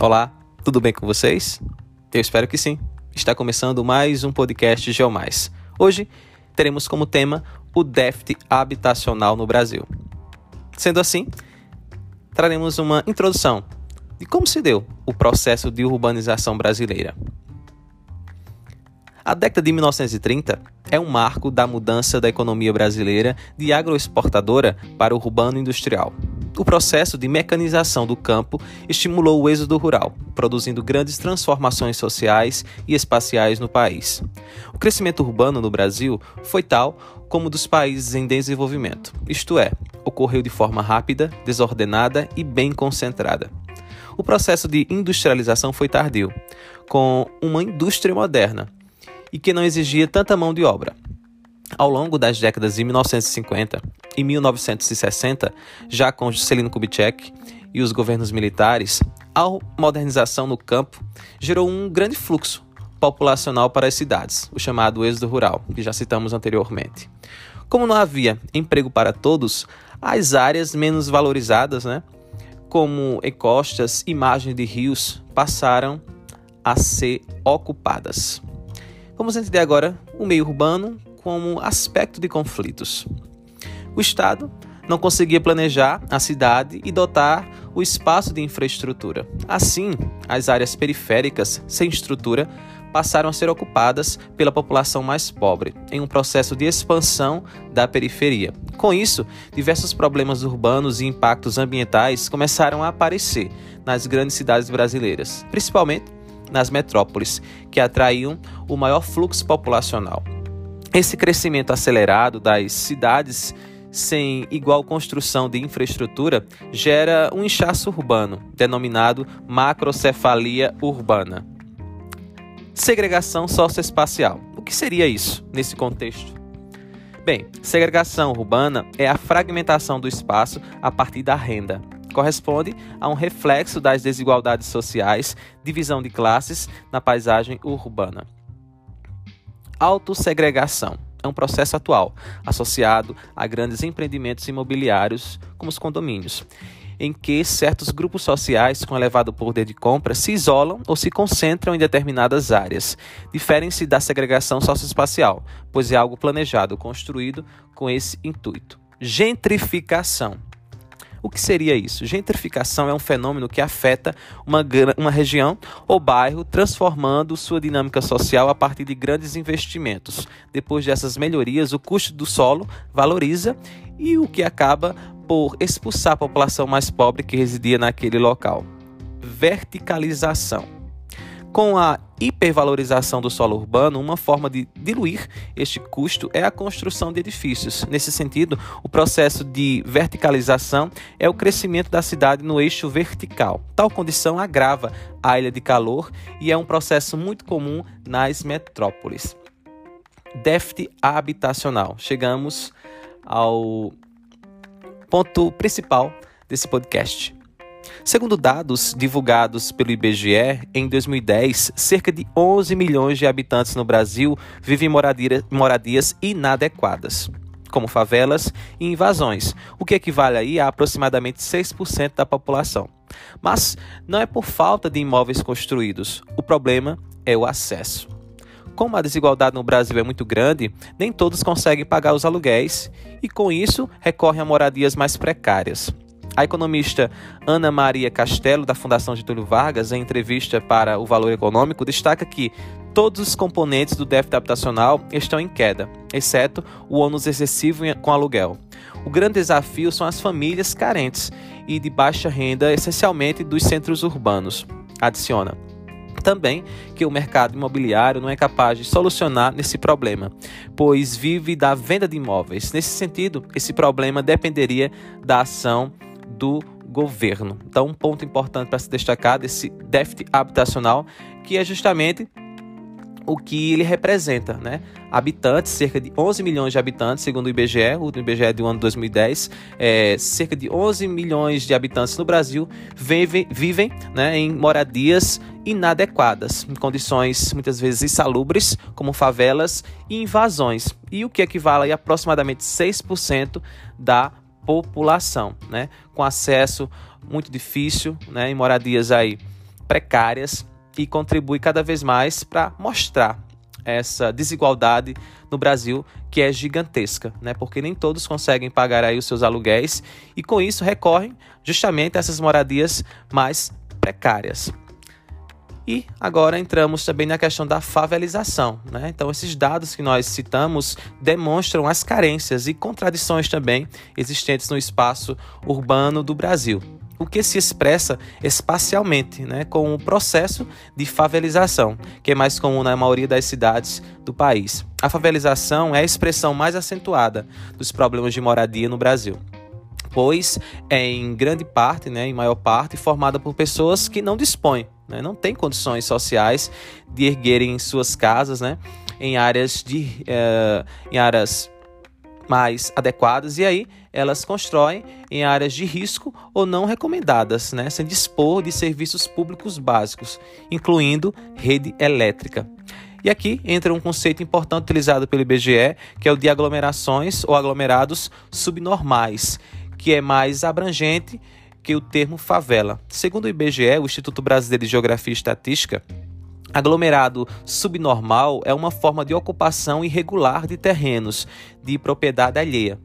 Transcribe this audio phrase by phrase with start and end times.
[0.00, 0.32] Olá,
[0.64, 1.60] tudo bem com vocês?
[2.12, 2.80] Eu espero que sim.
[3.14, 5.52] Está começando mais um podcast Geomais.
[5.78, 6.08] Hoje
[6.56, 9.86] teremos como tema o déficit habitacional no Brasil.
[10.76, 11.28] Sendo assim,
[12.34, 13.62] traremos uma introdução
[14.18, 17.14] de como se deu o processo de urbanização brasileira.
[19.24, 25.14] A década de 1930 é um marco da mudança da economia brasileira de agroexportadora para
[25.14, 26.12] o urbano industrial.
[26.56, 32.94] O processo de mecanização do campo estimulou o êxodo rural, produzindo grandes transformações sociais e
[32.94, 34.22] espaciais no país.
[34.72, 36.96] O crescimento urbano no Brasil foi tal
[37.28, 39.72] como dos países em desenvolvimento, isto é,
[40.04, 43.50] ocorreu de forma rápida, desordenada e bem concentrada.
[44.16, 46.32] O processo de industrialização foi tardio,
[46.88, 48.68] com uma indústria moderna
[49.32, 50.94] e que não exigia tanta mão de obra.
[51.76, 53.82] Ao longo das décadas de 1950
[54.16, 55.52] e 1960,
[55.88, 57.32] já com Juscelino Kubitschek
[57.72, 59.02] e os governos militares,
[59.34, 59.44] a
[59.78, 61.02] modernização no campo
[61.40, 62.64] gerou um grande fluxo
[63.00, 67.10] populacional para as cidades, o chamado êxodo rural, que já citamos anteriormente.
[67.68, 69.66] Como não havia emprego para todos,
[70.00, 72.02] as áreas menos valorizadas, né,
[72.68, 76.00] como encostas e margens de rios, passaram
[76.64, 78.40] a ser ocupadas.
[79.18, 83.08] Vamos entender agora o meio urbano como aspecto de conflitos.
[83.96, 84.52] O Estado
[84.86, 89.26] não conseguia planejar a cidade e dotar o espaço de infraestrutura.
[89.48, 89.92] Assim,
[90.28, 92.46] as áreas periféricas sem estrutura
[92.92, 98.52] passaram a ser ocupadas pela população mais pobre, em um processo de expansão da periferia.
[98.76, 103.50] Com isso, diversos problemas urbanos e impactos ambientais começaram a aparecer
[103.84, 106.04] nas grandes cidades brasileiras, principalmente
[106.52, 110.22] nas metrópoles, que atraíam o maior fluxo populacional.
[110.94, 113.52] Esse crescimento acelerado das cidades
[113.90, 121.44] sem igual construção de infraestrutura gera um inchaço urbano, denominado macrocefalia urbana.
[122.72, 124.40] Segregação socioespacial.
[124.56, 126.32] O que seria isso nesse contexto?
[127.24, 131.82] Bem, segregação urbana é a fragmentação do espaço a partir da renda.
[132.12, 138.24] Corresponde a um reflexo das desigualdades sociais, divisão de classes na paisagem urbana.
[139.84, 142.14] Autossegregação é um processo atual,
[142.46, 146.46] associado a grandes empreendimentos imobiliários, como os condomínios,
[146.98, 151.74] em que certos grupos sociais com elevado poder de compra se isolam ou se concentram
[151.74, 152.96] em determinadas áreas.
[153.30, 158.80] Diferem-se da segregação socioespacial, pois é algo planejado, construído com esse intuito.
[158.98, 160.38] Gentrificação
[161.24, 162.04] o que seria isso?
[162.04, 164.14] Gentrificação é um fenômeno que afeta
[164.46, 164.62] uma,
[164.94, 165.56] uma região
[165.88, 170.28] ou bairro, transformando sua dinâmica social a partir de grandes investimentos.
[170.52, 173.56] Depois dessas melhorias, o custo do solo valoriza
[173.98, 174.94] e o que acaba
[175.26, 178.62] por expulsar a população mais pobre que residia naquele local.
[179.22, 180.73] Verticalização.
[181.54, 187.12] Com a hipervalorização do solo urbano, uma forma de diluir este custo é a construção
[187.12, 187.84] de edifícios.
[187.84, 193.62] Nesse sentido, o processo de verticalização é o crescimento da cidade no eixo vertical.
[193.76, 196.10] Tal condição agrava a ilha de calor
[196.40, 199.36] e é um processo muito comum nas metrópoles.
[200.42, 201.94] Déficit habitacional.
[201.98, 202.72] Chegamos
[203.24, 203.92] ao
[205.08, 206.12] ponto principal
[206.48, 207.32] desse podcast.
[208.04, 214.36] Segundo dados divulgados pelo IBGE, em 2010, cerca de 11 milhões de habitantes no Brasil
[214.62, 217.30] vivem em moradias inadequadas,
[217.70, 222.88] como favelas e invasões, o que equivale aí a aproximadamente 6% da população.
[223.40, 228.08] Mas não é por falta de imóveis construídos, o problema é o acesso.
[228.74, 232.90] Como a desigualdade no Brasil é muito grande, nem todos conseguem pagar os aluguéis
[233.22, 235.94] e, com isso, recorrem a moradias mais precárias.
[236.36, 237.10] A economista
[237.46, 242.50] Ana Maria Castelo, da Fundação Getúlio Vargas, em entrevista para o Valor Econômico, destaca que
[242.92, 248.56] todos os componentes do déficit habitacional estão em queda, exceto o ônus excessivo com aluguel.
[249.04, 251.30] O grande desafio são as famílias carentes
[251.68, 254.66] e de baixa renda, essencialmente dos centros urbanos.
[255.00, 255.56] Adiciona
[256.22, 256.64] também
[256.94, 260.32] que o mercado imobiliário não é capaz de solucionar nesse problema,
[260.74, 262.72] pois vive da venda de imóveis.
[262.72, 264.90] Nesse sentido, esse problema dependeria
[265.22, 265.92] da ação
[266.38, 267.58] do governo.
[267.66, 271.06] Então, um ponto importante para se destacar desse déficit habitacional,
[271.42, 272.28] que é justamente
[273.26, 274.80] o que ele representa, né?
[275.10, 279.50] Habitantes, cerca de 11 milhões de habitantes, segundo o IBGE, o IBGE do ano 2010,
[279.78, 286.66] é, cerca de 11 milhões de habitantes no Brasil vivem, vivem né, em moradias inadequadas,
[286.68, 292.62] em condições muitas vezes insalubres, como favelas e invasões, e o que equivale a aproximadamente
[292.62, 293.62] 6%
[293.98, 294.32] da
[294.64, 295.88] população, né?
[296.14, 296.88] Com acesso
[297.28, 298.50] muito difícil, né?
[298.50, 299.38] Em moradias aí
[299.86, 300.66] precárias
[300.96, 303.38] e contribui cada vez mais para mostrar
[303.84, 305.14] essa desigualdade
[305.50, 307.54] no Brasil que é gigantesca, né?
[307.54, 310.02] Porque nem todos conseguem pagar aí os seus aluguéis
[310.36, 314.72] e com isso recorrem justamente a essas moradias mais precárias.
[315.86, 318.80] E agora entramos também na questão da favelização.
[318.90, 319.08] Né?
[319.08, 323.86] Então, esses dados que nós citamos demonstram as carências e contradições também
[324.16, 325.36] existentes no espaço
[325.66, 326.80] urbano do Brasil
[327.16, 330.66] o que se expressa espacialmente, né, com o processo
[330.96, 334.84] de favelização, que é mais comum na maioria das cidades do país.
[335.00, 337.46] A favelização é a expressão mais acentuada
[337.78, 339.38] dos problemas de moradia no Brasil
[340.14, 344.86] pois é em grande parte, né, em maior parte, formada por pessoas que não dispõem,
[345.08, 346.70] né, não têm condições sociais
[347.08, 348.78] de erguerem suas casas, né,
[349.20, 351.70] em áreas de, uh, em áreas
[352.48, 353.58] mais adequadas.
[353.58, 358.70] E aí elas constroem em áreas de risco ou não recomendadas, né, sem dispor de
[358.70, 360.38] serviços públicos básicos,
[360.70, 362.68] incluindo rede elétrica.
[363.24, 367.54] E aqui entra um conceito importante utilizado pelo IBGE, que é o de aglomerações ou
[367.54, 369.58] aglomerados subnormais,
[369.96, 371.40] que é mais abrangente
[371.84, 372.98] que o termo favela.
[373.08, 376.02] Segundo o IBGE, o Instituto Brasileiro de Geografia e Estatística,
[376.74, 381.46] Aglomerado subnormal é uma forma de ocupação irregular de terrenos
[381.84, 382.98] de propriedade alheia,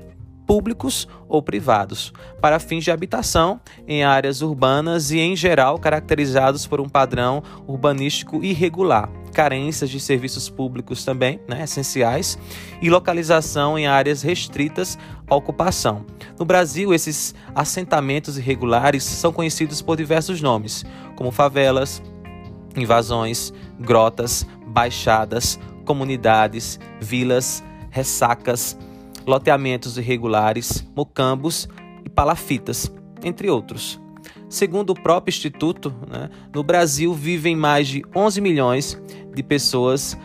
[0.50, 2.12] públicos ou privados,
[2.42, 8.44] para fins de habitação em áreas urbanas e, em geral, caracterizados por um padrão urbanístico
[8.44, 12.36] irregular, carências de serviços públicos também, né, essenciais,
[12.82, 14.98] e localização em áreas restritas
[15.30, 16.04] à ocupação.
[16.40, 20.84] No Brasil, esses assentamentos irregulares são conhecidos por diversos nomes,
[21.16, 22.02] como favelas,
[22.76, 28.76] invasões, grotas, baixadas, comunidades, vilas, ressacas,
[29.30, 31.70] loteamentos irregulares, mocambos
[32.04, 32.92] e palafitas,
[33.24, 34.02] entre outros.
[34.50, 39.02] Segundo o próprio Instituto, né, no Brasil vivem mais de 11 milhões
[39.36, 40.18] de pessoas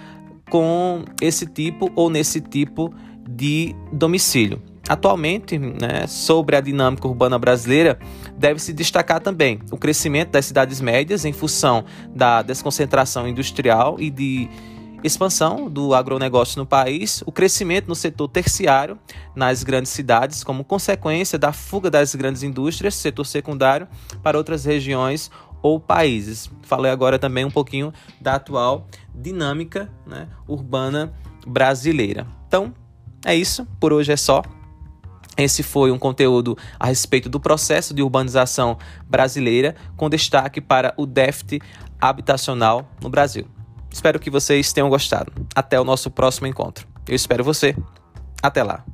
[0.49, 2.93] com esse tipo ou nesse tipo
[3.29, 4.63] de domicílio.
[4.89, 7.99] Atualmente, né, sobre a dinâmica urbana brasileira,
[8.37, 11.85] deve-se destacar também o crescimento das cidades médias em função
[12.15, 14.49] da desconcentração industrial e de
[15.05, 18.99] expansão do agronegócio no país, o crescimento no setor terciário
[19.37, 23.87] nas grandes cidades, como consequência da fuga das grandes indústrias, setor secundário,
[24.23, 25.31] para outras regiões
[25.63, 26.51] ou países.
[26.63, 31.13] Falei agora também um pouquinho da atual dinâmica né, urbana
[31.47, 32.27] brasileira.
[32.49, 32.73] Então,
[33.27, 33.67] é isso.
[33.79, 34.43] Por hoje é só.
[35.37, 41.05] Esse foi um conteúdo a respeito do processo de urbanização brasileira, com destaque para o
[41.05, 41.61] déficit
[42.01, 43.47] habitacional no Brasil.
[43.95, 45.33] Espero que vocês tenham gostado.
[45.55, 46.85] Até o nosso próximo encontro.
[47.07, 47.77] Eu espero você.
[48.43, 48.85] Até lá.